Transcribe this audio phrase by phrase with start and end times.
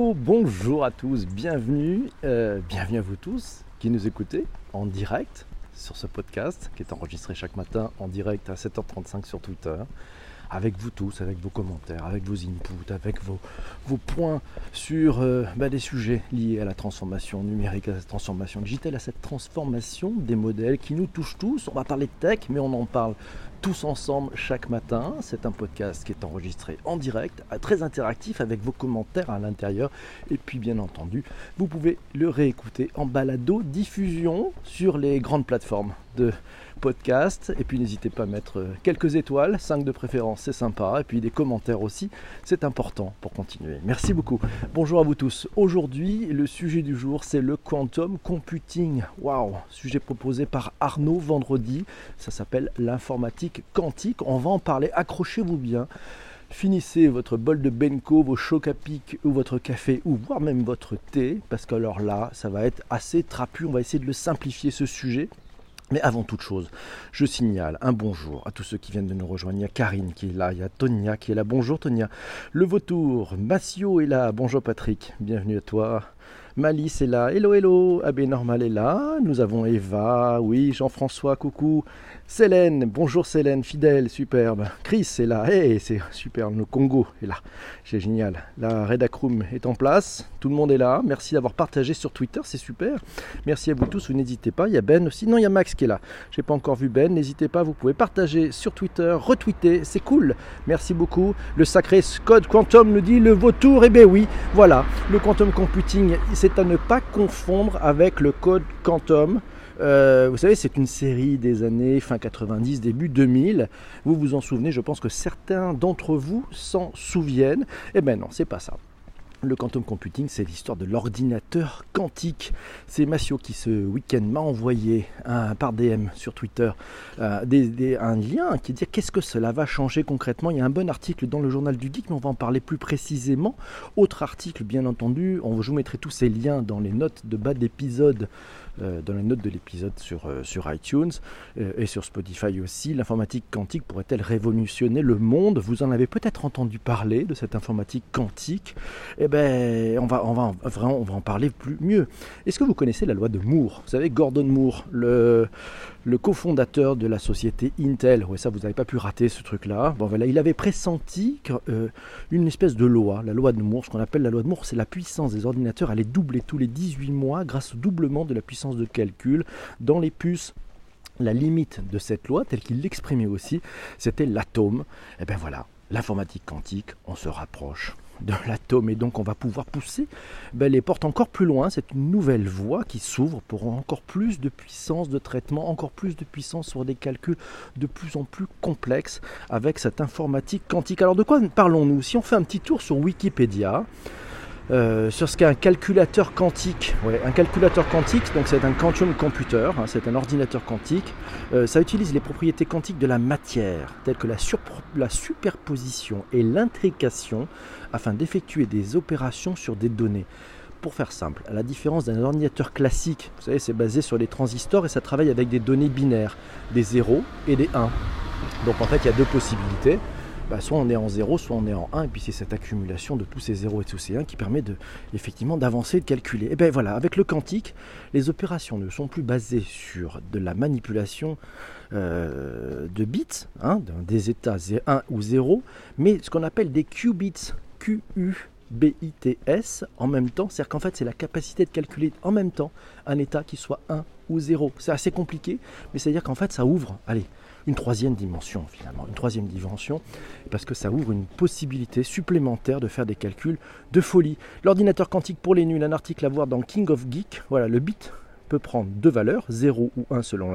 [0.00, 5.94] bonjour à tous, bienvenue, euh, bienvenue à vous tous qui nous écoutez en direct sur
[5.98, 9.76] ce podcast qui est enregistré chaque matin en direct à 7h35 sur Twitter
[10.50, 13.38] avec vous tous, avec vos commentaires, avec vos inputs, avec vos,
[13.86, 14.40] vos points
[14.72, 18.98] sur euh, bah, des sujets liés à la transformation numérique, à la transformation digitale, à
[18.98, 21.68] cette transformation des modèles qui nous touchent tous.
[21.68, 23.14] On va parler de tech, mais on en parle
[23.60, 25.14] tous ensemble chaque matin.
[25.20, 29.90] C'est un podcast qui est enregistré en direct, très interactif avec vos commentaires à l'intérieur.
[30.30, 31.24] Et puis bien entendu,
[31.58, 36.32] vous pouvez le réécouter en balado diffusion sur les grandes plateformes de
[36.80, 37.52] podcast.
[37.58, 40.98] Et puis n'hésitez pas à mettre euh, quelques étoiles, 5 de préférence, c'est sympa.
[41.00, 42.10] Et puis des commentaires aussi,
[42.44, 43.76] c'est important pour continuer.
[43.84, 44.40] Merci beaucoup.
[44.74, 45.46] Bonjour à vous tous.
[45.56, 49.02] Aujourd'hui, le sujet du jour, c'est le quantum computing.
[49.20, 51.84] Waouh Sujet proposé par Arnaud vendredi.
[52.16, 54.22] Ça s'appelle l'informatique quantique.
[54.26, 54.90] On va en parler.
[54.94, 55.86] Accrochez-vous bien.
[56.50, 60.64] Finissez votre bol de Benko, vos chocs à pic ou votre café ou voire même
[60.64, 63.66] votre thé parce que alors là, ça va être assez trapu.
[63.66, 65.28] On va essayer de le simplifier ce sujet.
[65.92, 66.70] Mais avant toute chose,
[67.10, 69.58] je signale un bonjour à tous ceux qui viennent de nous rejoindre.
[69.58, 71.42] Il y a Karine qui est là, il y a Tonia qui est là.
[71.42, 72.08] Bonjour Tonia.
[72.52, 74.30] Le vautour, Massio est là.
[74.30, 76.04] Bonjour Patrick, bienvenue à toi.
[76.56, 77.32] Malice est là.
[77.32, 78.02] Hello, hello.
[78.04, 79.18] Abbé Normal est là.
[79.22, 80.40] Nous avons Eva.
[80.40, 81.84] Oui, Jean-François, coucou.
[82.30, 84.66] Célène, bonjour Célène, fidèle, superbe.
[84.84, 87.34] Chris est là, hey, c'est super, le Congo est là,
[87.84, 88.44] c'est génial.
[88.56, 91.02] La Redacroom est en place, tout le monde est là.
[91.04, 93.00] Merci d'avoir partagé sur Twitter, c'est super.
[93.46, 94.68] Merci à vous tous, vous n'hésitez pas.
[94.68, 95.98] Il y a Ben aussi, non, il y a Max qui est là.
[96.30, 100.36] J'ai pas encore vu Ben, n'hésitez pas, vous pouvez partager sur Twitter, retweeter, c'est cool.
[100.68, 101.34] Merci beaucoup.
[101.56, 106.14] Le sacré code Quantum nous dit le vautour, eh bien oui, voilà, le Quantum Computing,
[106.40, 109.42] c'est à ne pas confondre avec le code Quantum.
[109.78, 113.68] Euh, vous savez, c'est une série des années fin 90, début 2000.
[114.06, 117.66] Vous vous en souvenez, je pense que certains d'entre vous s'en souviennent.
[117.94, 118.78] Eh bien non, c'est pas ça.
[119.42, 122.52] Le quantum computing, c'est l'histoire de l'ordinateur quantique.
[122.86, 126.70] C'est Massio qui ce week-end m'a envoyé un, par DM sur Twitter
[127.20, 130.50] euh, un lien qui dit qu'est-ce que cela va changer concrètement?
[130.50, 132.34] Il y a un bon article dans le journal du geek, mais on va en
[132.34, 133.56] parler plus précisément.
[133.96, 137.54] Autre article, bien entendu, je vous mettrai tous ces liens dans les notes de bas
[137.54, 138.28] d'épisode
[138.80, 141.10] dans les notes de l'épisode sur, euh, sur iTunes
[141.58, 142.94] euh, et sur Spotify aussi.
[142.94, 145.58] L'informatique quantique pourrait-elle révolutionner le monde?
[145.58, 148.74] Vous en avez peut-être entendu parler de cette informatique quantique?
[149.18, 152.08] Eh bien, on va, on, va, vraiment, on va en parler plus mieux.
[152.46, 153.82] Est-ce que vous connaissez la loi de Moore?
[153.84, 155.48] Vous savez, Gordon Moore, le,
[156.04, 158.24] le cofondateur de la société Intel.
[158.28, 159.94] Oui, ça, vous n'avez pas pu rater ce truc-là.
[159.98, 161.40] Bon, voilà, il avait pressenti
[162.30, 163.84] une espèce de loi, la loi de Moore.
[163.84, 166.58] Ce qu'on appelle la loi de Moore, c'est la puissance des ordinateurs allait doubler tous
[166.58, 169.44] les 18 mois grâce au doublement de la puissance de calcul
[169.80, 170.54] dans les puces
[171.18, 173.60] la limite de cette loi, telle qu'il l'exprimait aussi,
[173.98, 174.84] c'était l'atome.
[175.20, 179.66] Et bien voilà, l'informatique quantique, on se rapproche de l'atome et donc on va pouvoir
[179.66, 180.06] pousser
[180.52, 181.70] ben, les portes encore plus loin.
[181.70, 186.16] C'est une nouvelle voie qui s'ouvre pour encore plus de puissance de traitement, encore plus
[186.16, 187.36] de puissance sur des calculs
[187.76, 191.02] de plus en plus complexes avec cette informatique quantique.
[191.02, 192.02] Alors de quoi parlons-nous?
[192.02, 193.84] Si on fait un petit tour sur Wikipédia,
[194.70, 196.94] euh, sur ce qu'est un calculateur quantique.
[197.24, 201.12] un calculateur quantique, donc c'est un quantum computer, hein, c'est un ordinateur quantique.
[201.52, 204.38] Euh, ça utilise les propriétés quantiques de la matière, telles que la,
[205.08, 207.48] superposition et l'intrication,
[207.92, 210.26] afin d'effectuer des opérations sur des données.
[210.82, 214.28] Pour faire simple, à la différence d'un ordinateur classique, vous savez, c'est basé sur les
[214.28, 216.36] transistors et ça travaille avec des données binaires,
[216.72, 217.90] des 0 et des 1.
[218.66, 219.98] Donc en fait, il y a deux possibilités.
[220.50, 222.52] Bah, soit on est en 0, soit on est en 1, et puis c'est cette
[222.52, 224.74] accumulation de tous ces 0 et tous ces 1 qui permet de,
[225.14, 226.48] effectivement d'avancer, de calculer.
[226.50, 227.72] Et bien voilà, avec le quantique,
[228.14, 231.38] les opérations ne sont plus basées sur de la manipulation
[231.92, 234.56] euh, de bits, hein, des états
[234.88, 235.62] 1 ou 0,
[235.98, 238.24] mais ce qu'on appelle des qubits, Q-U-B-I-T-S,
[239.98, 242.72] en même temps, c'est-à-dire qu'en fait c'est la capacité de calculer en même temps
[243.06, 244.72] un état qui soit 1 ou 0.
[244.78, 245.60] C'est assez compliqué,
[245.92, 247.26] mais c'est-à-dire qu'en fait ça ouvre, allez,
[247.70, 250.00] une troisième dimension finalement, une troisième dimension,
[250.50, 253.58] parce que ça ouvre une possibilité supplémentaire de faire des calculs
[253.92, 254.36] de folie.
[254.64, 257.78] L'ordinateur quantique pour les nuls, un article à voir dans King of Geek, voilà, le
[257.78, 258.12] bit
[258.48, 260.52] peut prendre deux valeurs, 0 ou 1 selon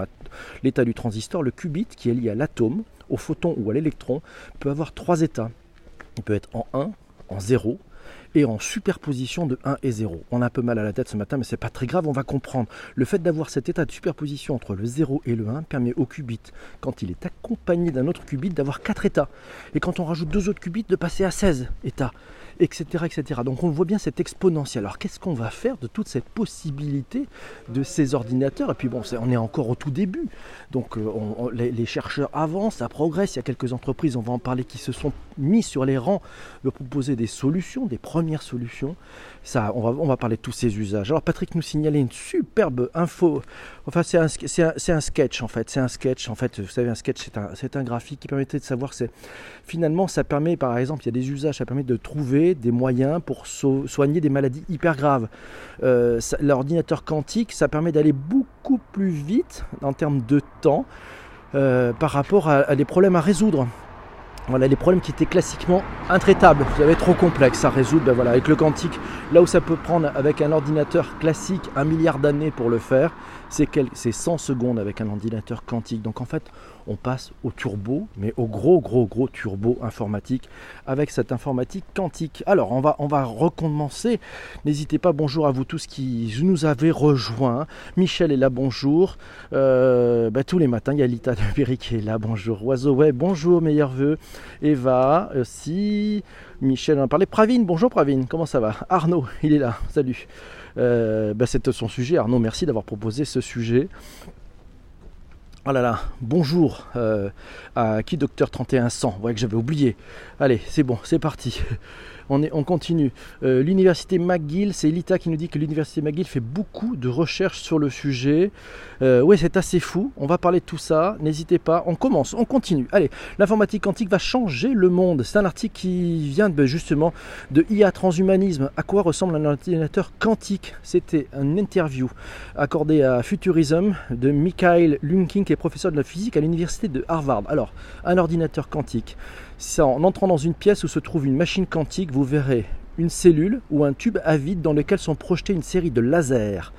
[0.61, 4.21] l'état du transistor, le qubit qui est lié à l'atome, au photon ou à l'électron,
[4.59, 5.49] peut avoir trois états.
[6.17, 6.91] Il peut être en 1,
[7.29, 7.79] en 0
[8.35, 10.23] et en superposition de 1 et 0.
[10.29, 12.07] On a un peu mal à la tête ce matin, mais c'est pas très grave,
[12.07, 12.67] on va comprendre.
[12.93, 16.05] Le fait d'avoir cet état de superposition entre le 0 et le 1 permet au
[16.05, 16.41] qubit,
[16.81, 19.29] quand il est accompagné d'un autre qubit, d'avoir 4 états.
[19.73, 22.11] Et quand on rajoute deux autres qubits, de passer à 16 états.
[22.59, 23.41] Etc., etc.
[23.43, 24.85] Donc on voit bien cette exponentielle.
[24.85, 27.27] Alors qu'est-ce qu'on va faire de toute cette possibilité
[27.69, 28.71] de ces ordinateurs?
[28.71, 30.27] Et puis bon, on est encore au tout début.
[30.71, 31.03] Donc euh,
[31.53, 33.35] les, chercheurs avancent, ça progresse.
[33.35, 35.97] Il y a quelques entreprises, on va en parler, qui se sont mis sur les
[35.97, 36.21] rangs
[36.63, 38.95] de proposer des solutions, des premières solutions.
[39.53, 41.11] On va, parler de tous ces usages.
[41.11, 43.41] Alors Patrick nous signalait une superbe info.
[43.85, 44.27] Enfin, c'est un,
[44.99, 45.69] sketch en fait.
[45.69, 46.59] C'est un sketch en fait.
[46.59, 48.93] Vous savez, un sketch, c'est un, un, graphique qui permettait de savoir.
[48.93, 49.11] C'est
[49.63, 52.71] finalement, ça permet, par exemple, il y a des usages, ça permet de trouver des
[52.71, 55.27] moyens pour soigner des maladies hyper graves.
[55.83, 60.85] Euh, l'ordinateur quantique, ça permet d'aller beaucoup plus vite en termes de temps
[61.53, 63.67] euh, par rapport à, des problèmes à résoudre.
[64.47, 68.29] Voilà, les problèmes qui étaient classiquement intraitables, vous avez trop complexe à résoudre, ben voilà,
[68.29, 68.99] avec le quantique,
[69.33, 73.11] là où ça peut prendre avec un ordinateur classique un milliard d'années pour le faire,
[73.49, 76.03] c'est 100 secondes avec un ordinateur quantique.
[76.03, 76.43] Donc en fait,
[76.87, 80.49] on passe au turbo, mais au gros, gros, gros turbo informatique
[80.85, 82.43] avec cette informatique quantique.
[82.45, 84.19] Alors, on va, on va recommencer.
[84.65, 87.67] N'hésitez pas, bonjour à vous tous qui nous avez rejoints.
[87.97, 89.17] Michel est là, bonjour.
[89.53, 92.63] Euh, bah, tous les matins, il y a Lita de Berry qui est là, bonjour.
[92.65, 94.17] Oiseau, ouais, bonjour, meilleurs vœux.
[94.61, 96.23] Eva aussi.
[96.61, 97.25] Michel en parlait.
[97.25, 98.75] Pravine, bonjour Pravine, comment ça va?
[98.89, 100.27] Arnaud, il est là, salut.
[100.77, 102.17] Euh, bah, c'est son sujet.
[102.17, 103.87] Arnaud, merci d'avoir proposé ce sujet.
[105.67, 107.31] Oh là là, bonjour euh,
[107.75, 109.95] à qui Docteur 3100, vous voyez que j'avais oublié.
[110.39, 111.59] Allez, c'est bon, c'est parti.
[112.29, 113.11] On, continue.
[113.43, 117.61] Euh, l'université McGill, c'est Elita qui nous dit que l'université McGill fait beaucoup de recherches
[117.61, 118.51] sur le sujet.
[119.01, 120.11] Euh, oui, c'est assez fou.
[120.17, 121.17] On va parler de tout ça.
[121.19, 121.83] N'hésitez pas.
[121.85, 122.87] On commence, on continue.
[122.91, 125.23] Allez, l'informatique quantique va changer le monde.
[125.23, 127.13] C'est un article qui vient de, justement
[127.51, 128.71] de IA Transhumanisme.
[128.75, 130.73] À quoi ressemble un ordinateur quantique?
[130.81, 132.09] C'était une interview
[132.55, 137.05] accordée à Futurism de Michael Lunking, qui est professeur de la physique à l'université de
[137.07, 137.43] Harvard.
[137.47, 137.71] Alors,
[138.03, 139.15] un ordinateur quantique
[139.79, 142.65] en entrant dans une pièce où se trouve une machine quantique, vous verrez
[142.97, 146.71] une cellule ou un tube à vide dans lequel sont projetés une série de lasers.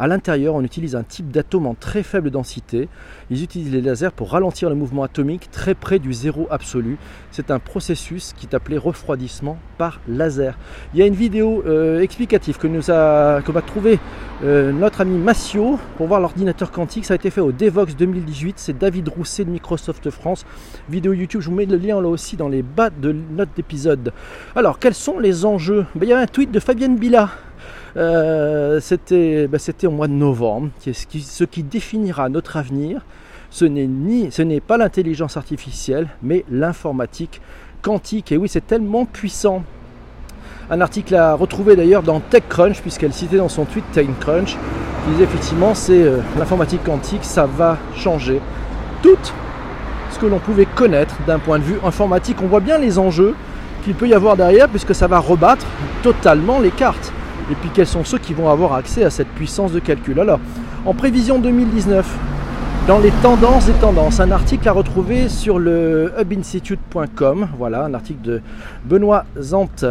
[0.00, 2.88] À l'intérieur, on utilise un type d'atome en très faible densité.
[3.28, 6.96] Ils utilisent les lasers pour ralentir le mouvement atomique très près du zéro absolu.
[7.30, 10.56] C'est un processus qui est appelé refroidissement par laser.
[10.94, 13.98] Il y a une vidéo euh, explicative que nous a, va trouver
[14.42, 17.04] euh, notre ami Massio pour voir l'ordinateur quantique.
[17.04, 18.54] Ça a été fait au Devox 2018.
[18.58, 20.46] C'est David Rousset de Microsoft France.
[20.88, 24.14] Vidéo YouTube, je vous mets le lien là aussi dans les bas de notre épisode.
[24.56, 25.84] Alors, quels sont les enjeux?
[25.94, 27.28] Ben, Il y a un tweet de Fabienne Billa
[27.96, 28.80] euh,
[29.48, 30.70] bah, c'était au mois de novembre.
[30.80, 33.02] Ce qui, définira notre avenir,
[33.50, 37.40] ce n'est pas l'intelligence artificielle, mais l'informatique
[37.82, 38.32] quantique.
[38.32, 39.62] Et oui, c'est tellement puissant.
[40.70, 44.56] Un article à retrouver d'ailleurs dans TechCrunch, puisqu'elle citait dans son tweet TechCrunch,
[45.04, 48.40] qui disait effectivement c'est euh, l'informatique quantique, ça va changer
[49.02, 49.18] tout
[50.12, 52.36] ce que l'on pouvait connaître d'un point de vue informatique.
[52.42, 53.34] On voit bien les enjeux
[53.82, 55.66] qu'il peut y avoir derrière, puisque ça va rebattre
[56.02, 57.12] totalement les cartes
[57.50, 60.18] et puis quels sont ceux qui vont avoir accès à cette puissance de calcul?
[60.20, 60.40] Alors,
[60.86, 62.06] en prévision 2019,
[62.90, 68.20] dans les tendances des tendances, un article à retrouver sur le hubinstitute.com, voilà, un article
[68.20, 68.42] de
[68.84, 69.84] Benoît Zante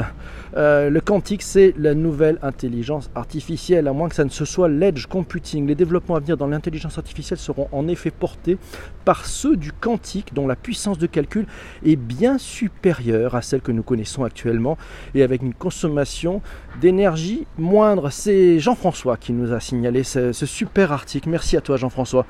[0.58, 4.68] euh, le quantique, c'est la nouvelle intelligence artificielle, à moins que ça ne se soit
[4.68, 5.66] l'edge computing.
[5.68, 8.58] Les développements à venir dans l'intelligence artificielle seront en effet portés
[9.06, 11.46] par ceux du quantique, dont la puissance de calcul
[11.86, 14.78] est bien supérieure à celle que nous connaissons actuellement
[15.14, 16.42] et avec une consommation
[16.82, 18.10] d'énergie moindre.
[18.10, 21.30] C'est Jean-François qui nous a signalé ce, ce super article.
[21.30, 22.26] Merci à toi, Jean-François.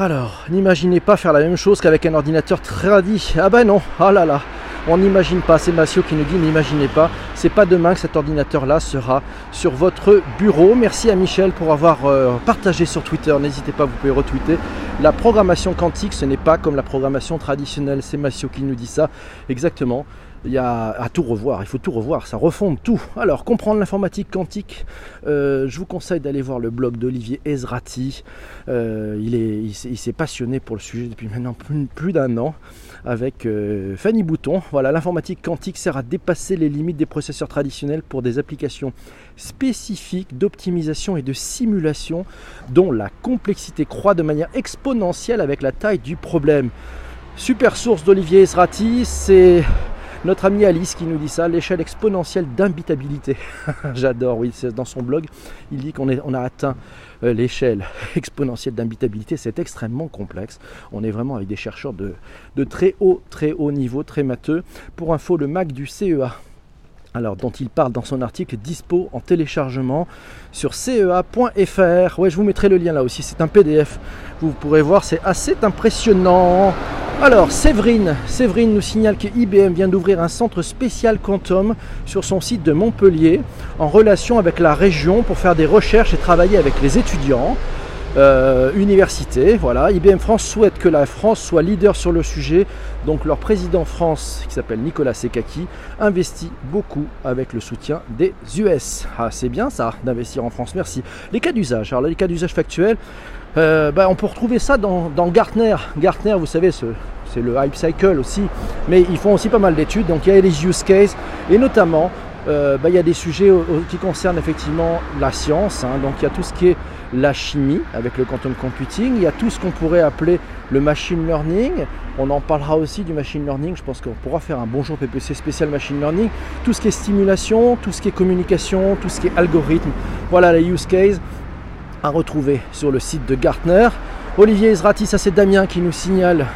[0.00, 3.34] Alors, n'imaginez pas faire la même chose qu'avec un ordinateur tradit.
[3.38, 4.40] Ah ben non, ah là là.
[4.88, 8.16] On n'imagine pas, c'est Massio qui nous dit n'imaginez pas, c'est pas demain que cet
[8.16, 10.74] ordinateur-là sera sur votre bureau.
[10.74, 14.56] Merci à Michel pour avoir euh, partagé sur Twitter, n'hésitez pas, vous pouvez retweeter.
[15.02, 18.86] La programmation quantique, ce n'est pas comme la programmation traditionnelle, c'est Massio qui nous dit
[18.86, 19.10] ça
[19.50, 20.06] exactement
[20.44, 23.00] il y a à tout revoir, il faut tout revoir, ça refonde tout.
[23.16, 24.86] Alors, comprendre l'informatique quantique,
[25.26, 28.24] euh, je vous conseille d'aller voir le blog d'Olivier Ezrati.
[28.68, 31.54] Euh, il, est, il, s'est passionné pour le sujet depuis maintenant
[31.94, 32.54] plus, d'un an
[33.04, 34.62] avec euh, Fanny Bouton.
[34.70, 38.92] Voilà, l'informatique quantique sert à dépasser les limites des processeurs traditionnels pour des applications
[39.36, 42.24] spécifiques d'optimisation et de simulation
[42.70, 46.70] dont la complexité croît de manière exponentielle avec la taille du problème.
[47.36, 49.64] Super source d'Olivier Ezrati, c'est
[50.24, 53.36] notre ami Alice qui nous dit ça, l'échelle exponentielle d'imbitabilité.
[53.94, 55.26] J'adore, oui, dans son blog,
[55.72, 56.76] il dit qu'on on a atteint
[57.22, 57.84] euh, l'échelle
[58.16, 60.58] exponentielle d'imbitabilité, c'est extrêmement complexe.
[60.92, 62.14] On est vraiment avec des chercheurs de,
[62.56, 64.62] de très haut, très haut niveau, très matheux.
[64.96, 66.36] Pour info, le Mac du CEA,
[67.14, 70.06] alors dont il parle dans son article dispo en téléchargement
[70.52, 72.18] sur cea.fr.
[72.18, 73.98] Ouais, je vous mettrai le lien là aussi, c'est un PDF.
[74.40, 76.74] Vous pourrez voir, c'est assez impressionnant.
[77.22, 81.74] Alors, Séverine, Séverine nous signale que IBM vient d'ouvrir un centre spécial Quantum
[82.06, 83.42] sur son site de Montpellier
[83.78, 87.58] en relation avec la région pour faire des recherches et travailler avec les étudiants.
[88.16, 89.92] Euh, université, voilà.
[89.92, 92.66] IBM France souhaite que la France soit leader sur le sujet.
[93.06, 95.66] Donc leur président France, qui s'appelle Nicolas Sekaki,
[96.00, 99.06] investit beaucoup avec le soutien des US.
[99.18, 101.02] Ah, c'est bien ça, d'investir en France, merci.
[101.32, 102.96] Les cas d'usage, alors les cas d'usage factuels,
[103.56, 105.76] euh, bah, on peut retrouver ça dans, Gartner.
[105.98, 108.42] Gartner, vous savez, c'est le hype cycle aussi,
[108.88, 110.06] mais ils font aussi pas mal d'études.
[110.06, 111.16] Donc il y a les use cases
[111.50, 112.10] et notamment
[112.48, 113.50] euh, bah, il y a des sujets
[113.88, 115.84] qui concernent effectivement la science.
[115.84, 115.98] Hein.
[116.02, 116.76] donc il y a tout ce qui est
[117.12, 120.38] la chimie avec le quantum computing, il y a tout ce qu'on pourrait appeler
[120.70, 121.72] le machine learning.
[122.18, 123.76] On en parlera aussi du machine learning.
[123.76, 126.28] Je pense qu'on pourra faire un bonjour PPC spécial machine learning.
[126.64, 129.90] Tout ce qui est stimulation, tout ce qui est communication, tout ce qui est algorithme.
[130.30, 131.20] Voilà les use cases
[132.02, 133.88] à retrouver sur le site de Gartner.
[134.38, 136.46] Olivier Ezrati, ça c'est Damien qui nous signale.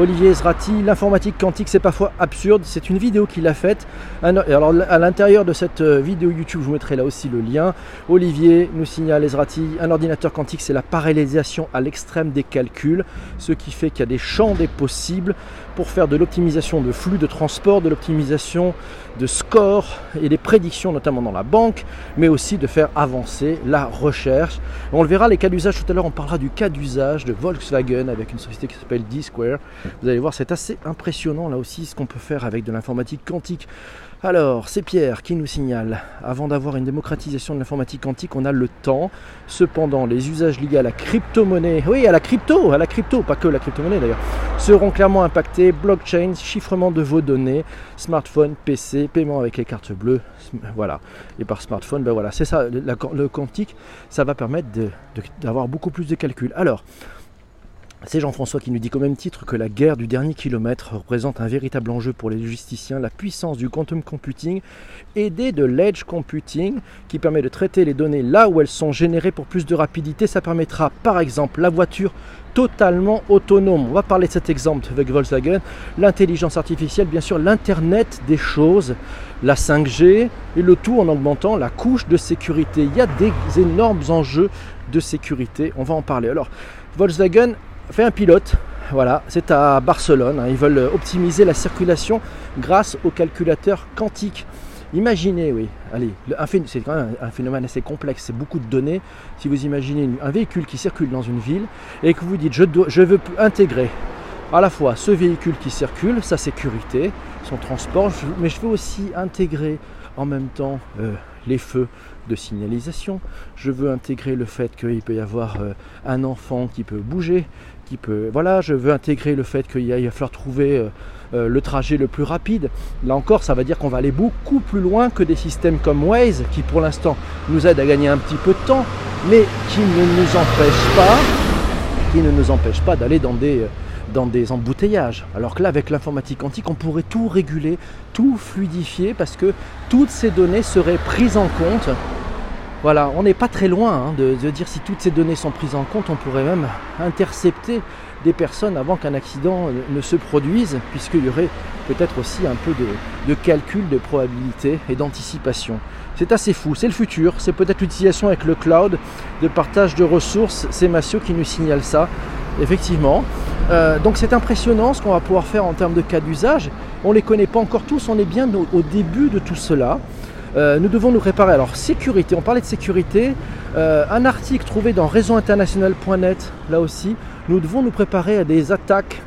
[0.00, 3.86] Olivier Ezrati, l'informatique quantique c'est parfois absurde, c'est une vidéo qu'il a faite.
[4.22, 7.74] Alors à l'intérieur de cette euh, vidéo YouTube, je vous mettrai là aussi le lien.
[8.08, 13.04] Olivier nous signale Ezrati, un ordinateur quantique c'est la parallélisation à l'extrême des calculs,
[13.36, 15.34] ce qui fait qu'il y a des champs des possibles
[15.76, 18.72] pour faire de l'optimisation de flux de transport, de l'optimisation
[19.18, 19.86] de score
[20.20, 21.84] et des prédictions, notamment dans la banque,
[22.16, 24.60] mais aussi de faire avancer la recherche.
[24.92, 27.32] On le verra, les cas d'usage tout à l'heure, on parlera du cas d'usage de
[27.32, 29.58] Volkswagen avec une société qui s'appelle D-Square.
[30.02, 33.20] Vous allez voir, c'est assez impressionnant là aussi ce qu'on peut faire avec de l'informatique
[33.24, 33.68] quantique.
[34.22, 38.52] Alors, c'est Pierre qui nous signale, avant d'avoir une démocratisation de l'informatique quantique, on a
[38.52, 39.10] le temps.
[39.46, 43.34] Cependant, les usages liés à la crypto-monnaie, oui, à la crypto, à la crypto, pas
[43.34, 44.18] que la crypto-monnaie d'ailleurs,
[44.58, 45.72] seront clairement impactés.
[45.72, 47.64] Blockchain, chiffrement de vos données,
[47.96, 50.20] smartphone, PC, paiement avec les cartes bleues,
[50.76, 51.00] voilà.
[51.38, 53.74] Et par smartphone, ben voilà, c'est ça, le, quantique,
[54.10, 54.68] ça va permettre
[55.40, 56.52] d'avoir beaucoup plus de calculs.
[56.56, 56.84] Alors,
[58.06, 61.42] c'est Jean-François qui nous dit qu'au même titre que la guerre du dernier kilomètre représente
[61.42, 64.62] un véritable enjeu pour les logisticiens, la puissance du quantum computing
[65.16, 66.78] aidée de l'edge computing
[67.08, 70.26] qui permet de traiter les données là où elles sont générées pour plus de rapidité.
[70.26, 72.14] Ça permettra par exemple la voiture
[72.54, 73.90] totalement autonome.
[73.90, 75.60] On va parler de cet exemple avec Volkswagen.
[75.98, 78.94] L'intelligence artificielle, bien sûr, l'Internet des choses,
[79.42, 82.84] la 5G et le tout en augmentant la couche de sécurité.
[82.84, 84.48] Il y a des énormes enjeux
[84.90, 85.74] de sécurité.
[85.76, 86.30] On va en parler.
[86.30, 86.48] Alors,
[86.96, 87.54] Volkswagen
[87.92, 88.54] fait un pilote.
[88.92, 90.40] Voilà, c'est à Barcelone.
[90.40, 90.48] Hein.
[90.48, 92.20] Ils veulent optimiser la circulation
[92.58, 94.46] grâce au calculateur quantique.
[94.92, 96.10] Imaginez, oui, allez,
[96.66, 99.00] c'est quand même un phénomène assez complexe, c'est beaucoup de données.
[99.38, 101.66] Si vous imaginez un véhicule qui circule dans une ville
[102.02, 103.88] et que vous dites je, dois, je veux intégrer
[104.52, 107.12] à la fois ce véhicule qui circule, sa sécurité,
[107.44, 109.78] son transport, mais je veux aussi intégrer
[110.16, 111.14] en même temps euh,
[111.50, 111.88] les feux
[112.30, 113.20] de signalisation.
[113.56, 115.72] Je veux intégrer le fait qu'il peut y avoir euh,
[116.06, 117.46] un enfant qui peut bouger,
[117.86, 118.30] qui peut.
[118.32, 120.88] Voilà, je veux intégrer le fait qu'il va falloir trouver euh,
[121.34, 122.70] euh, le trajet le plus rapide.
[123.04, 126.04] Là encore, ça va dire qu'on va aller beaucoup plus loin que des systèmes comme
[126.04, 127.16] Waze, qui pour l'instant
[127.48, 128.86] nous aident à gagner un petit peu de temps,
[129.28, 131.18] mais qui ne nous empêchent pas,
[132.12, 133.66] qui ne nous empêchent pas d'aller dans des
[134.12, 135.24] dans des embouteillages.
[135.34, 137.78] Alors que là, avec l'informatique quantique, on pourrait tout réguler,
[138.12, 139.52] tout fluidifier, parce que
[139.88, 141.88] toutes ces données seraient prises en compte
[142.82, 145.74] voilà, on n'est pas très loin hein, de, dire si toutes ces données sont prises
[145.74, 146.66] en compte, on pourrait même
[146.98, 147.82] intercepter
[148.24, 151.48] des personnes avant qu'un accident ne se produise, puisqu'il y aurait
[151.88, 152.72] peut-être aussi un peu
[153.28, 155.78] de, calcul de probabilité et d'anticipation.
[156.16, 158.98] C'est assez fou, c'est le futur, c'est peut-être l'utilisation avec le cloud
[159.42, 162.08] de partage de ressources, c'est Massio qui nous signale ça,
[162.62, 163.24] effectivement.
[163.70, 166.70] Euh, donc c'est impressionnant ce qu'on va pouvoir faire en termes de cas d'usage.
[167.04, 169.98] On ne les connaît pas encore tous, on est bien au début de tout cela.
[170.56, 171.52] Euh, nous devons nous préparer.
[171.52, 173.34] Alors, sécurité, on parlait de sécurité.
[173.76, 177.14] Euh, un article trouvé dans réseauinternational.net, là aussi,
[177.48, 179.22] nous devons nous préparer à des attaques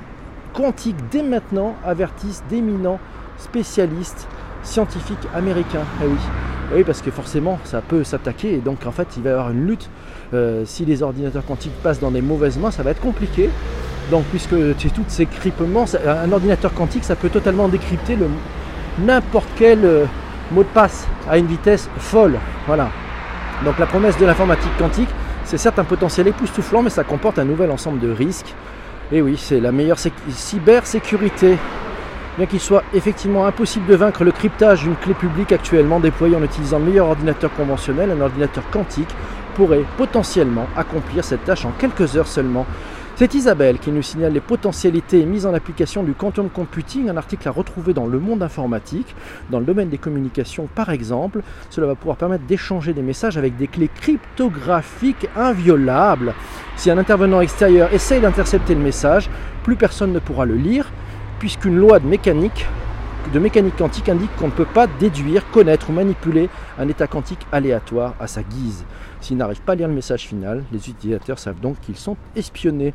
[0.53, 2.99] quantiques dès maintenant, avertissent d'éminents
[3.37, 4.27] spécialistes
[4.63, 5.85] scientifiques américains.
[6.03, 6.17] Eh oui.
[6.71, 9.33] Eh oui, parce que forcément, ça peut s'attaquer et donc en fait, il va y
[9.33, 9.89] avoir une lutte.
[10.65, 13.49] Si les ordinateurs quantiques passent dans des mauvaises mains, ça va être compliqué.
[14.11, 18.17] Donc, puisque c'est toutes ces cryptements, un ordinateur quantique, ça peut totalement décrypter
[18.99, 20.07] n'importe quel
[20.51, 22.37] mot de passe à une vitesse folle.
[22.67, 22.89] Voilà.
[23.63, 25.09] Donc la promesse de l'informatique quantique,
[25.45, 28.53] c'est certes un potentiel époustouflant, mais ça comporte un nouvel ensemble de risques.
[29.11, 31.57] Et oui, c'est la meilleure cybersécurité.
[32.37, 36.43] Bien qu'il soit effectivement impossible de vaincre le cryptage d'une clé publique actuellement déployée en
[36.43, 39.13] utilisant le meilleur ordinateur conventionnel, un ordinateur quantique
[39.55, 42.65] pourrait potentiellement accomplir cette tâche en quelques heures seulement.
[43.15, 47.47] C'est Isabelle qui nous signale les potentialités mises en application du quantum computing, un article
[47.47, 49.15] à retrouver dans le monde informatique,
[49.51, 51.43] dans le domaine des communications par exemple.
[51.69, 56.33] Cela va pouvoir permettre d'échanger des messages avec des clés cryptographiques inviolables.
[56.75, 59.29] Si un intervenant extérieur essaye d'intercepter le message,
[59.61, 60.91] plus personne ne pourra le lire,
[61.37, 62.65] puisqu'une loi de mécanique
[63.31, 67.45] de mécanique quantique indique qu'on ne peut pas déduire, connaître ou manipuler un état quantique
[67.51, 68.85] aléatoire à sa guise.
[69.21, 72.93] S'ils n'arrivent pas à lire le message final, les utilisateurs savent donc qu'ils sont espionnés.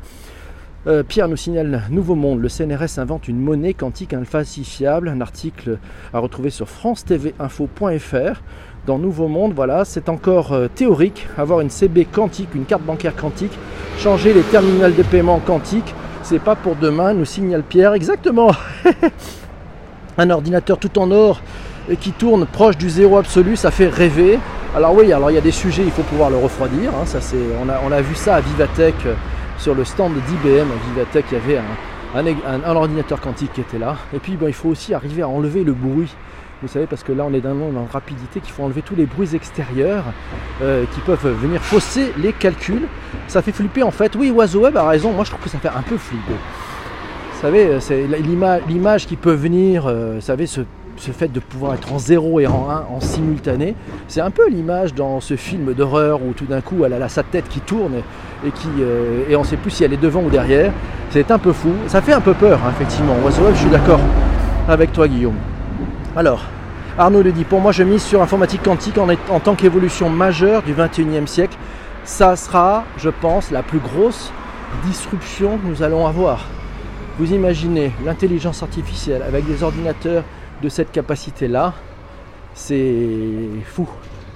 [0.87, 5.77] Euh, Pierre nous signale Nouveau Monde, le CNRS invente une monnaie quantique infalsifiable, un article
[6.13, 8.41] à retrouver sur france-tv-info.fr.
[8.85, 13.15] Dans Nouveau Monde, voilà, c'est encore euh, théorique, avoir une CB quantique, une carte bancaire
[13.15, 13.51] quantique,
[13.97, 15.93] changer les terminaux de paiement quantiques,
[16.23, 17.93] c'est pas pour demain, nous signale Pierre.
[17.93, 18.51] Exactement
[20.17, 21.41] un ordinateur tout en or
[21.89, 24.39] et qui tourne proche du zéro absolu, ça fait rêver.
[24.75, 26.91] Alors oui, alors il y a des sujets, il faut pouvoir le refroidir.
[26.91, 29.15] Hein, ça c'est, on, a, on a vu ça à Vivatech euh,
[29.57, 30.67] sur le stand d'IBM.
[30.69, 33.95] À Vivatech, il y avait un, un, ordinateur quantique qui était là.
[34.13, 36.13] Et puis bon, il faut aussi arriver à enlever le bruit.
[36.61, 38.81] Vous savez, parce que là on est dans un monde en rapidité qu'il faut enlever
[38.81, 40.03] tous les bruits extérieurs
[40.61, 42.87] euh, qui peuvent venir fausser les calculs.
[43.27, 44.15] Ça fait flipper en fait.
[44.15, 46.35] Oui, Oiseau Web a raison, moi je trouve que ça fait un peu flipper.
[47.39, 48.05] Vous savez, euh, c'est
[48.67, 50.59] l'image qui peut venir, euh, vous savez, ce,
[50.97, 53.75] fait de pouvoir être en 0 et en 1 en simultané,
[54.09, 57.23] c'est un peu l'image dans ce film d'horreur où tout d'un coup elle a sa
[57.23, 57.93] tête qui tourne
[58.45, 60.73] et, euh, on ne sait plus si elle est devant ou derrière.
[61.11, 63.15] C'est un peu fou, ça fait un peu peur, hein, effectivement.
[63.25, 64.01] Je suis d'accord
[64.67, 65.37] avec toi, Guillaume.
[66.17, 66.43] Alors,
[66.97, 70.61] Arnaud le dit, pour moi je mise sur informatique quantique en, en tant qu'évolution majeure
[70.61, 71.55] du 21e siècle.
[72.03, 74.29] Ça sera, je pense, la plus grosse
[74.83, 76.43] disruption que nous allons avoir.
[77.19, 80.23] Vous imaginez l'intelligence artificielle avec des ordinateurs
[80.63, 81.73] de cette capacité-là,
[82.53, 83.89] c'est fou.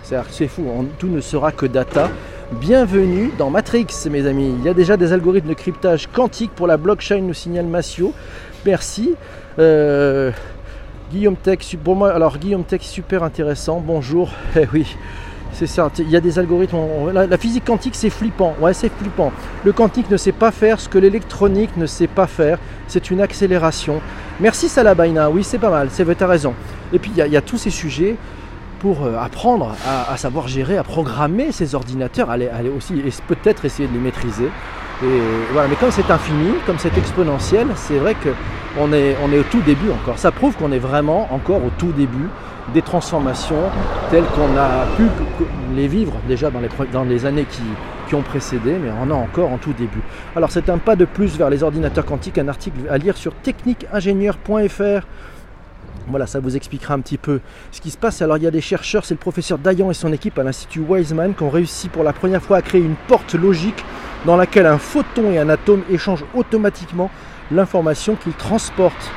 [0.04, 0.66] C'est fou,
[1.00, 2.12] tout ne sera que data.
[2.52, 4.54] Bienvenue dans Matrix, mes amis.
[4.60, 8.12] Il y a déjà des algorithmes de cryptage quantique pour la blockchain, nous signale Massio.
[8.66, 9.16] Merci.
[9.60, 10.32] Euh,
[11.10, 13.80] Guillaume Tech, pour moi, alors Guillaume Tech, super intéressant.
[13.80, 14.30] Bonjour.
[14.58, 14.94] Eh oui,
[15.53, 16.77] c'est ça, il y a des algorithmes.
[17.13, 18.55] la, physique quantique, c'est flippant.
[18.60, 19.31] Ouais, c'est flippant.
[19.63, 22.57] Le quantique ne sait pas faire ce que l'électronique ne sait pas faire.
[22.88, 24.01] C'est une accélération.
[24.39, 25.29] Merci Salabaina.
[25.29, 25.89] Oui, c'est pas mal.
[25.91, 26.53] C'est as raison.
[26.91, 28.15] Et puis, il y, a tous ces sujets
[28.79, 33.65] pour euh, apprendre à, savoir gérer, à programmer ces ordinateurs, aller, aller aussi, et peut-être
[33.65, 34.50] essayer de les maîtriser.
[35.01, 39.89] Mais comme c'est infini, comme c'est exponentiel, c'est vrai qu'on on est au tout début
[39.91, 40.17] encore.
[40.17, 42.29] Ça prouve qu'on est vraiment encore au tout début
[42.74, 43.70] des transformations
[44.10, 45.03] telles qu'on a pu
[45.75, 47.62] les vivre déjà dans les, années qui,
[48.15, 50.02] ont précédé, mais on a encore en tout début.
[50.36, 53.34] Alors c'est un pas de plus vers les ordinateurs quantiques, un article à lire sur
[53.34, 55.08] techniqueingénieur.fr.
[56.10, 57.39] Voilà, ça vous expliquera un petit peu
[57.71, 58.21] ce qui se passe.
[58.21, 60.82] Alors il y a des chercheurs, c'est le professeur Dayan et son équipe à l'Institut
[60.82, 63.84] Wiseman qui ont réussi pour la première fois à créer une porte logique
[64.26, 67.10] dans laquelle un photon et un atome échangent automatiquement
[67.52, 69.12] l'information qu'ils transportent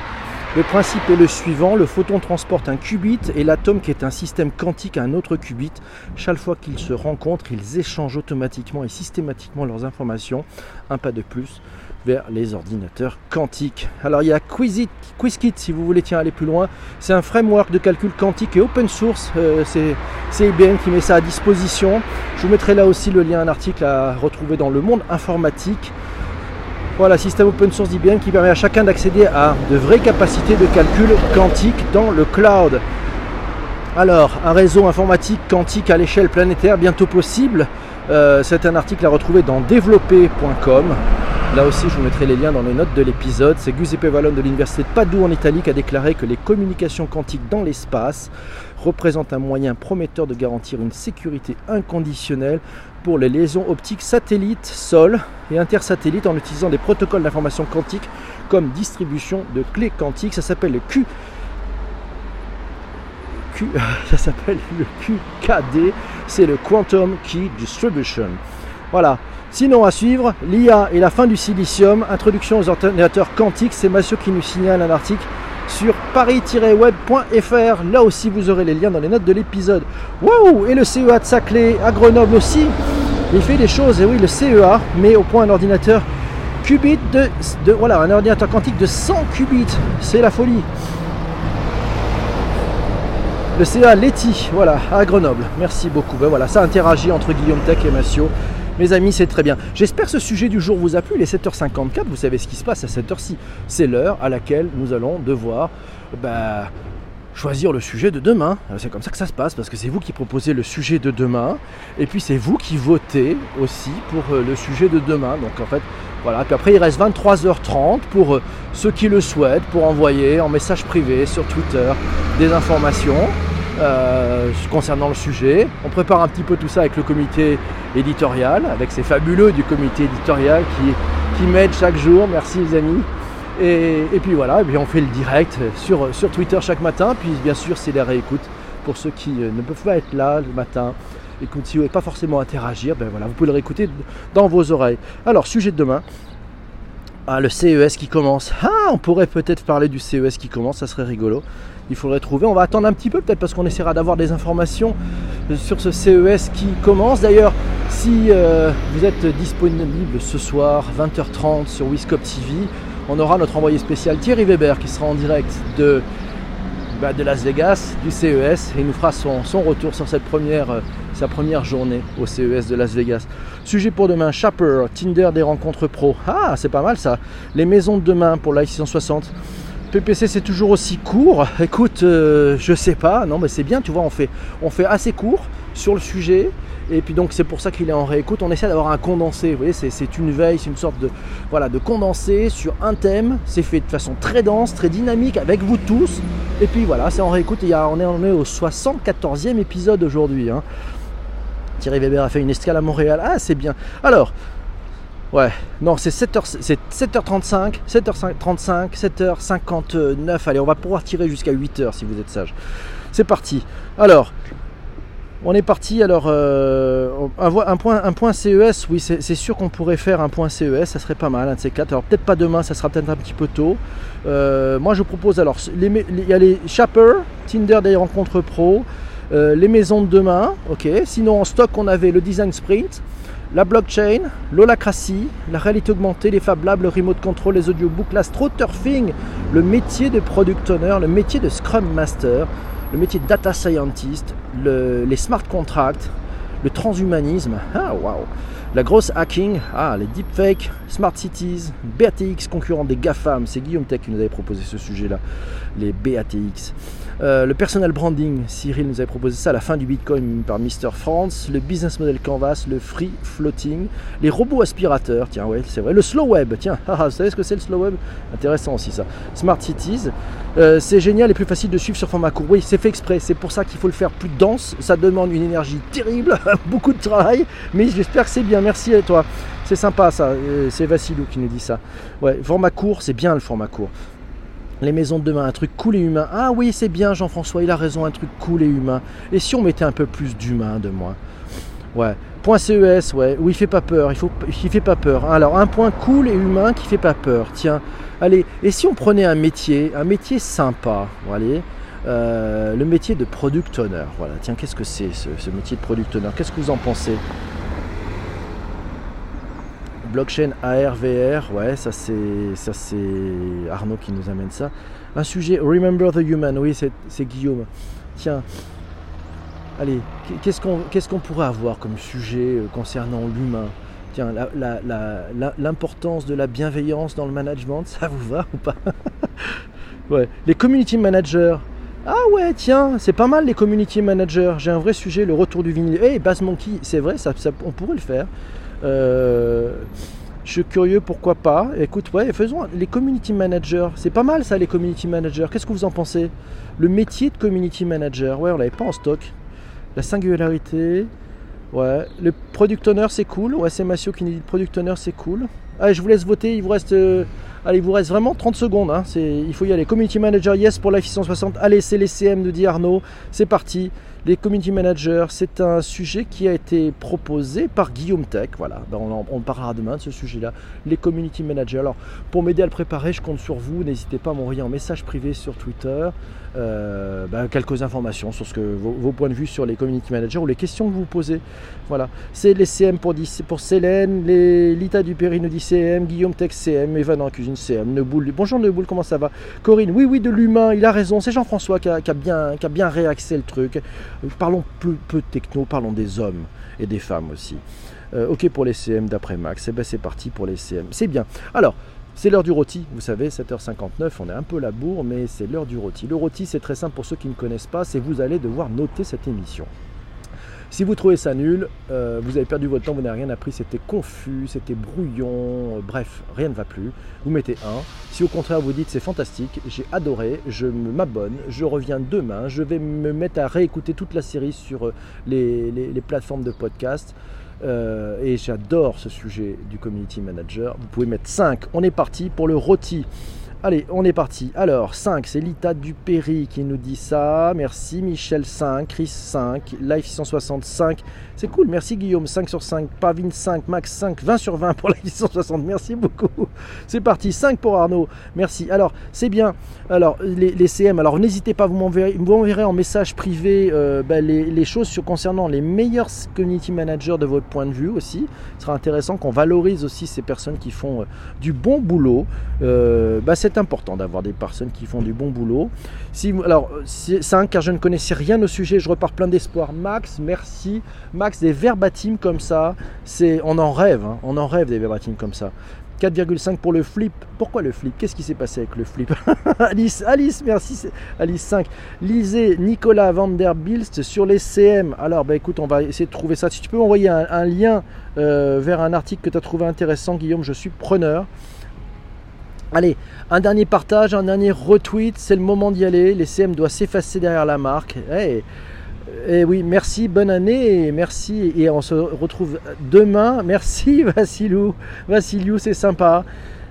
[0.56, 4.10] le principe est le suivant, le photon transporte un qubit et l'atome qui est un
[4.10, 5.70] système quantique un autre qubit.
[6.16, 10.46] Chaque fois qu'ils se rencontrent, ils échangent automatiquement et systématiquement leurs informations,
[10.88, 11.60] un pas de plus
[12.06, 13.90] vers les ordinateurs quantiques.
[14.02, 16.70] Alors il y a QuizKit si vous voulez tiens, aller plus loin.
[17.00, 19.32] C'est un framework de calcul quantique et open source.
[19.36, 22.00] Euh, c'est IBM qui met ça à disposition.
[22.38, 25.92] Je vous mettrai là aussi le lien, un article à retrouver dans le monde informatique.
[26.98, 30.64] Voilà, système open source d'IBM qui permet à chacun d'accéder à de vraies capacités de
[30.64, 32.80] calcul quantique dans le cloud.
[33.98, 37.66] Alors, un réseau informatique quantique à l'échelle planétaire bientôt possible.
[38.08, 40.84] Euh, c'est un article à retrouver dans développer.com.
[41.54, 43.56] Là aussi, je vous mettrai les liens dans les notes de l'épisode.
[43.58, 47.06] C'est Giuseppe Vallone de l'Université de Padoue en Italie qui a déclaré que les communications
[47.06, 48.30] quantiques dans l'espace
[48.84, 52.60] représentent un moyen prometteur de garantir une sécurité inconditionnelle
[53.04, 58.08] pour les liaisons optiques satellites, sol et intersatellites en utilisant des protocoles d'information quantique
[58.50, 60.34] comme distribution de clés quantiques.
[60.34, 61.06] Ça s'appelle le Q.
[64.10, 65.94] Ça s'appelle le QKD,
[66.26, 68.28] c'est le Quantum Key Distribution.
[68.92, 69.18] Voilà.
[69.50, 73.72] Sinon, à suivre, l'IA et la fin du silicium, introduction aux ordinateurs quantiques.
[73.72, 75.24] C'est Mathieu qui nous signale un article
[75.68, 77.82] sur paris-web.fr.
[77.92, 79.82] Là aussi, vous aurez les liens dans les notes de l'épisode.
[80.22, 82.66] Waouh Et le CEA de Saclay à Grenoble aussi.
[83.32, 86.02] Il fait des choses, et oui, le CEA met au point un ordinateur
[86.62, 87.28] qubit de,
[88.46, 89.66] quantique de 100 qubits.
[90.00, 90.62] C'est la folie.
[93.58, 95.44] Le CEA Leti, voilà, à Grenoble.
[95.58, 96.16] Merci beaucoup.
[96.16, 98.28] Ben voilà, ça interagit entre Guillaume Tech et Massio.
[98.78, 99.56] Mes amis, c'est très bien.
[99.74, 101.16] J'espère que ce sujet du jour vous a plu.
[101.18, 103.38] Les 7h54, vous savez ce qui se passe à cette heure-ci.
[103.68, 105.70] C'est l'heure à laquelle nous allons devoir
[106.22, 106.70] bah,
[107.34, 108.58] choisir le sujet de demain.
[108.70, 110.62] Euh, c'est comme ça que ça se passe, parce que c'est vous qui proposez le
[110.62, 111.56] sujet de demain,
[111.98, 115.36] et puis c'est vous qui votez aussi pour euh, le sujet de demain.
[115.38, 115.82] Donc en fait,
[116.22, 118.40] Voilà, puis après il reste 23h30 pour
[118.72, 121.92] ceux qui le souhaitent, pour envoyer en message privé sur Twitter
[122.38, 123.28] des informations.
[124.70, 125.66] Concernant le sujet.
[125.84, 127.58] On prépare un petit peu tout ça avec le comité
[127.94, 132.26] éditorial, avec ces fabuleux du comité éditorial qui, qui m'aident chaque jour.
[132.28, 133.02] Merci les amis.
[133.60, 137.14] Et, puis voilà, et on fait le direct sur, sur Twitter chaque matin.
[137.18, 138.42] Puis bien sûr, c'est la réécoute
[138.84, 140.92] pour ceux qui euh, ne peuvent pas être là le matin
[141.42, 142.96] et qui ne pouvez pas forcément interagir.
[142.96, 143.88] Ben voilà, vous pouvez le réécouter
[144.34, 144.98] dans vos oreilles.
[145.24, 146.02] Alors, sujet de demain.
[147.26, 148.52] Ah, le CES qui commence.
[148.62, 151.42] Ah, on pourrait peut-être parler du CES qui commence, ça serait rigolo.
[151.90, 152.46] Il faudrait trouver.
[152.46, 154.94] On va attendre un petit peu, peut-être parce qu'on essaiera d'avoir des informations
[155.54, 157.20] sur ce CES qui commence.
[157.20, 157.52] D'ailleurs,
[157.88, 162.66] si euh, vous êtes disponible ce soir, 20h30 sur Wiscop TV,
[163.08, 166.02] on aura notre envoyé spécial Thierry Weber qui sera en direct de,
[167.00, 170.80] bah, Las Vegas, du CES, et il nous fera son, retour sur euh,
[171.14, 173.26] sa première journée au CES de Las Vegas.
[173.64, 176.16] Sujet pour demain, Shopper, Tinder des rencontres pro.
[176.26, 177.18] Ah, c'est pas mal ça.
[177.54, 179.30] Les maisons de demain pour la 660.
[179.96, 181.46] PPC c'est toujours aussi court.
[181.60, 184.28] Écoute, euh, je sais pas, non mais c'est bien, tu vois, on fait,
[184.62, 186.50] on fait assez court sur le sujet.
[186.90, 188.42] Et puis donc c'est pour ça qu'il est en réécoute.
[188.42, 189.52] On essaie d'avoir un condensé.
[189.52, 191.08] Vous voyez, c'est une veille, c'est une sorte de
[191.50, 193.38] voilà de condensé sur un thème.
[193.46, 196.20] C'est fait de façon très dense, très dynamique avec vous tous.
[196.60, 197.60] Et puis voilà, c'est en réécoute.
[197.62, 200.50] Il y a, on, est, au 74e épisode aujourd'hui.
[200.50, 200.62] Hein.
[201.80, 203.20] Thierry Weber a fait une escale à Montréal.
[203.22, 203.74] Ah, c'est bien.
[204.04, 204.32] Alors,
[205.32, 206.58] ouais, non, c'est 7h,
[206.90, 210.40] 7h35, 7h35, 7h59.
[210.46, 212.54] Allez, on va pouvoir tirer jusqu'à 8h si vous êtes sage.
[213.12, 213.64] C'est parti.
[213.98, 214.32] Alors,
[215.44, 220.28] on est parti, alors euh, un, point, CES, oui c'est sûr qu'on pourrait faire un
[220.28, 221.92] point CES, ça serait pas mal, un de ces quatre.
[221.92, 223.76] Alors peut-être pas demain, ça sera peut-être un petit peu tôt.
[224.26, 227.12] Euh, moi je propose alors, il y a les Shopper,
[227.46, 228.84] Tinder des rencontres pro,
[229.32, 230.88] euh, les maisons de demain, ok.
[231.04, 233.02] Sinon en stock on avait le design sprint,
[233.56, 234.20] la blockchain,
[234.52, 239.14] l'holacratie, la réalité augmentée, les Fab Labs, le remote control, les audiobooks, l'astroturfing,
[239.50, 242.46] le métier de product owner, le métier de scrum master,
[242.92, 246.10] le métier de data scientist, les smart contracts,
[246.64, 247.94] le transhumanisme, ah
[248.74, 254.02] la grosse hacking, ah les deepfakes, smart cities, BATX concurrent des GAFAM, c'est Guillaume Tech
[254.02, 255.18] qui nous avait proposé ce sujet-là,
[255.78, 256.74] les BATX.
[257.22, 260.58] Euh, le personal branding, Cyril nous avait proposé ça à la fin du Bitcoin par
[260.58, 260.90] Mr.
[260.92, 261.48] France.
[261.50, 263.86] Le business model Canvas, le free floating,
[264.22, 265.94] les robots aspirateurs, tiens, ouais, c'est vrai.
[265.94, 267.94] Le slow web, tiens, ah, vous savez ce que c'est le slow web?
[268.34, 269.06] Intéressant aussi ça.
[269.34, 270.10] Smart cities,
[270.58, 272.46] euh, c'est génial et plus facile de suivre sur format court.
[272.50, 274.76] Oui, c'est fait exprès, c'est pour ça qu'il faut le faire plus dense.
[274.80, 278.60] Ça demande une énergie terrible, beaucoup de travail, mais j'espère que c'est bien.
[278.60, 279.24] Merci à toi.
[279.64, 281.80] C'est sympa ça, euh, c'est Vassilou qui nous dit ça.
[282.20, 283.88] Ouais, format court, c'est bien le format court.
[284.82, 286.28] Les maisons de demain, un truc cool et humain.
[286.30, 289.00] Ah oui, c'est bien Jean-François, il a raison, un truc cool et humain.
[289.32, 291.14] Et si on mettait un peu plus d'humain de moi
[291.94, 292.14] Ouais.
[292.42, 295.24] Point CES, ouais, où il fait pas peur, il, faut, il fait pas peur.
[295.24, 297.48] Alors, un point cool et humain qui fait pas peur.
[297.54, 297.80] Tiens,
[298.20, 301.08] allez, et si on prenait un métier, un métier sympa,
[302.06, 304.04] euh, le métier de product owner.
[304.18, 306.28] Voilà, tiens, qu'est-ce que c'est ce, ce métier de product owner?
[306.36, 307.16] Qu'est-ce que vous en pensez?
[310.16, 312.14] Blockchain AR, VR, ouais, ça c'est,
[312.54, 312.96] ça c'est
[313.70, 314.70] Arnaud qui nous amène ça.
[315.14, 317.66] Un sujet, Remember the Human, oui, c'est, Guillaume.
[318.16, 318.42] Tiens,
[319.78, 320.00] allez,
[320.42, 323.66] qu'est-ce qu'on, qu'est-ce pourrait avoir comme sujet euh, concernant l'humain?
[324.14, 324.32] Tiens,
[325.58, 328.74] l'importance de la bienveillance dans le management, ça vous va ou pas?
[330.08, 331.56] Ouais, les community managers.
[332.06, 334.54] Ah ouais, tiens, c'est pas mal les community managers.
[334.58, 335.98] J'ai un vrai sujet, le retour du vinyle.
[336.00, 337.32] Eh, hey, Bass Monkey, c'est vrai, ça,
[337.64, 338.26] on pourrait le faire.
[338.84, 339.74] Euh,
[340.44, 341.70] je suis curieux, pourquoi pas.
[341.76, 343.88] Écoute, ouais, faisons les community managers.
[343.96, 345.46] C'est pas mal ça, les community managers.
[345.50, 346.30] Qu'est-ce que vous en pensez?
[346.78, 349.18] Le métier de community manager, ouais, on l'avait pas en stock.
[349.96, 351.06] La singularité,
[351.72, 352.06] ouais.
[352.22, 353.54] Le product owner, c'est cool.
[353.54, 355.46] Ouais, c'est Massio qui nous dit product owner, c'est cool.
[355.80, 356.56] Allez, je vous laisse voter.
[356.56, 357.24] Il vous reste, euh,
[357.66, 358.90] allez, il vous reste vraiment 30 secondes.
[358.90, 359.02] Hein.
[359.16, 359.84] Il faut y aller.
[359.84, 361.56] Community manager, yes pour la 660.
[361.60, 363.02] Allez, c'est les CM, nous dit Arnaud.
[363.30, 363.90] C'est parti.
[364.24, 368.48] Les community managers, c'est un sujet qui a été proposé par Guillaume Tech.
[368.58, 370.52] Voilà, ben, on, parlera demain de ce sujet-là.
[370.84, 371.78] Les community managers.
[371.78, 371.94] Alors,
[372.32, 373.84] pour m'aider à le préparer, je compte sur vous.
[373.84, 376.08] N'hésitez pas à m'envoyer un message privé sur Twitter.
[376.56, 380.38] Euh, ben, quelques informations sur ce que vos, points de vue sur les community managers
[380.38, 381.40] ou les questions que vous posez.
[381.88, 383.14] Voilà, c'est les CM pour,
[383.46, 388.32] pour Célène, Lita Dupéry nous dit CM, Guillaume Tech CM, Evan en cuisine CM, Neboul.
[388.32, 389.30] Bonjour Neboul, comment ça va?
[389.62, 391.20] Corinne, oui, oui, de l'humain, il a raison.
[391.20, 393.82] C'est Jean-François qui, a bien, qui a bien réaxé le truc.
[394.38, 396.44] Parlons peu, peu de techno, parlons des hommes
[396.78, 397.56] et des femmes aussi.
[398.14, 400.86] Euh, ok pour les CM d'après Max, et eh ben c'est parti pour les CM.
[400.92, 401.26] C'est bien.
[401.54, 401.74] Alors,
[402.14, 405.50] c'est l'heure du rôti, vous savez, 7h59, on est un peu la bourre, mais c'est
[405.50, 406.06] l'heure du rôti.
[406.06, 408.70] Le rôti, c'est très simple pour ceux qui ne connaissent pas, c'est vous allez devoir
[408.70, 409.66] noter cette émission.
[410.70, 413.52] Si vous trouvez ça nul, euh, vous avez perdu votre temps, vous n'avez rien appris,
[413.52, 416.90] c'était confus, c'était brouillon, euh, bref, rien ne va plus.
[417.24, 417.82] Vous mettez 1.
[418.10, 422.62] Si au contraire vous dites c'est fantastique, j'ai adoré, je m'abonne, je reviens demain, je
[422.62, 424.94] vais me mettre à réécouter toute la série sur euh,
[425.26, 427.14] les, plateformes de podcast.
[427.62, 430.76] Et j'adore ce sujet du community manager.
[430.78, 431.64] Vous pouvez mettre 5.
[431.72, 433.06] On est parti pour le rôti.
[433.66, 434.52] Allez, on est parti.
[434.54, 437.52] Alors, 5, c'est Lita Dupéry qui nous dit ça.
[437.56, 441.02] Merci Michel 5, Chris 5, Life 665.
[441.34, 444.88] C'est cool, merci Guillaume, 5 sur 5, Pavine 5, Max 5, 20 sur 20 pour
[444.90, 445.64] la 660.
[445.64, 446.46] Merci beaucoup.
[446.86, 448.08] C'est parti, 5 pour Arnaud.
[448.36, 448.70] Merci.
[448.70, 449.54] Alors, c'est bien.
[449.90, 454.86] Alors, les, CM, alors n'hésitez pas, vous m'enverrez en message privé euh, bah, les, choses
[454.86, 458.26] sur, concernant les meilleurs community managers de votre point de vue aussi.
[458.58, 461.04] Ce sera intéressant qu'on valorise aussi ces personnes qui font euh,
[461.40, 462.26] du bon boulot.
[462.62, 465.70] Euh, bah, c'est important d'avoir des personnes qui font du bon boulot.
[466.12, 469.72] Si, alors, 5, car je ne connaissais rien au sujet, je repars plein d'espoir.
[469.72, 470.82] Max, merci.
[471.14, 472.74] Max, des verbatims comme ça,
[473.06, 474.18] c'est, on en rêve, hein.
[474.22, 475.52] on en rêve des verbatims comme ça.
[476.02, 477.14] 4,5 pour le flip.
[477.38, 477.94] Pourquoi le flip?
[477.96, 479.10] Qu'est-ce qui s'est passé avec le flip?
[479.58, 480.90] Alice, Alice, merci.
[481.18, 481.66] Alice 5.
[482.02, 484.94] Lisez Nicolas Vanderbilst sur les CM.
[484.98, 486.50] Alors, bah écoute, on va essayer de trouver ça.
[486.50, 487.82] Si tu peux envoyer un, lien
[488.18, 491.24] euh, vers un article que tu as trouvé intéressant, Guillaume, je suis preneur.
[492.72, 492.96] Allez,
[493.30, 496.14] un dernier partage, un dernier retweet, c'est le moment d'y aller.
[496.14, 497.96] Les CM doivent s'effacer derrière la marque.
[498.12, 498.42] Et
[499.28, 501.52] eh oui, merci, bonne année, merci.
[501.56, 503.42] Et on se retrouve demain.
[503.44, 504.74] Merci Vassilou.
[505.08, 506.24] Vassiliou, c'est sympa.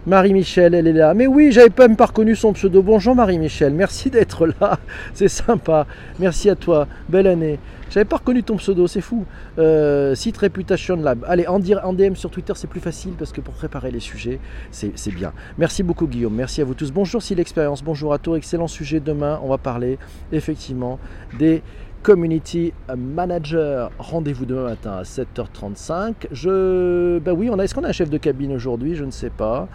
[0.07, 1.15] Marie-Michel, elle est là.
[1.15, 2.83] Mais oui, j'avais même pas reconnu son pseudo.
[2.83, 4.77] Bonjour Marie-Michel, merci d'être là.
[5.13, 5.87] C'est sympa.
[6.19, 6.87] Merci à toi.
[7.09, 7.59] Belle année.
[7.89, 9.25] J'avais pas reconnu ton pseudo, c'est fou.
[9.57, 11.23] Euh, site Reputation Lab.
[11.27, 14.39] Allez, en, en DM sur Twitter, c'est plus facile parce que pour préparer les sujets,
[14.71, 15.31] c'est bien.
[15.57, 16.35] Merci beaucoup, Guillaume.
[16.35, 16.91] Merci à vous tous.
[16.91, 17.83] Bonjour, si l'expérience.
[17.83, 18.37] Bonjour à toi.
[18.37, 18.99] Excellent sujet.
[18.99, 19.97] Demain, on va parler
[20.31, 20.99] effectivement
[21.39, 21.63] des
[22.05, 23.89] community manager.
[23.97, 26.13] Rendez-vous demain matin à 7h35.
[26.31, 27.63] Je, ben oui, on a.
[27.63, 28.95] Est-ce qu'on a un chef de cabine aujourd'hui?
[28.95, 29.67] Je ne sais pas.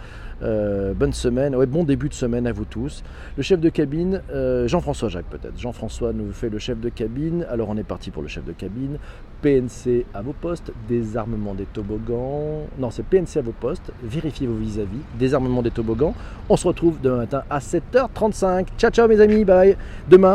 [0.43, 3.03] Euh, bonne semaine, ouais, bon début de semaine à vous tous.
[3.37, 5.59] Le chef de cabine, euh, Jean-François Jacques peut-être.
[5.59, 7.45] Jean-François nous fait le chef de cabine.
[7.49, 8.97] Alors on est parti pour le chef de cabine.
[9.41, 12.67] PNC à vos postes, désarmement des toboggans.
[12.79, 16.13] Non, c'est PNC à vos postes, vérifiez vos vis-à-vis, désarmement des toboggans.
[16.49, 18.67] On se retrouve demain matin à 7h35.
[18.77, 19.75] Ciao ciao mes amis, bye.
[20.09, 20.29] Demain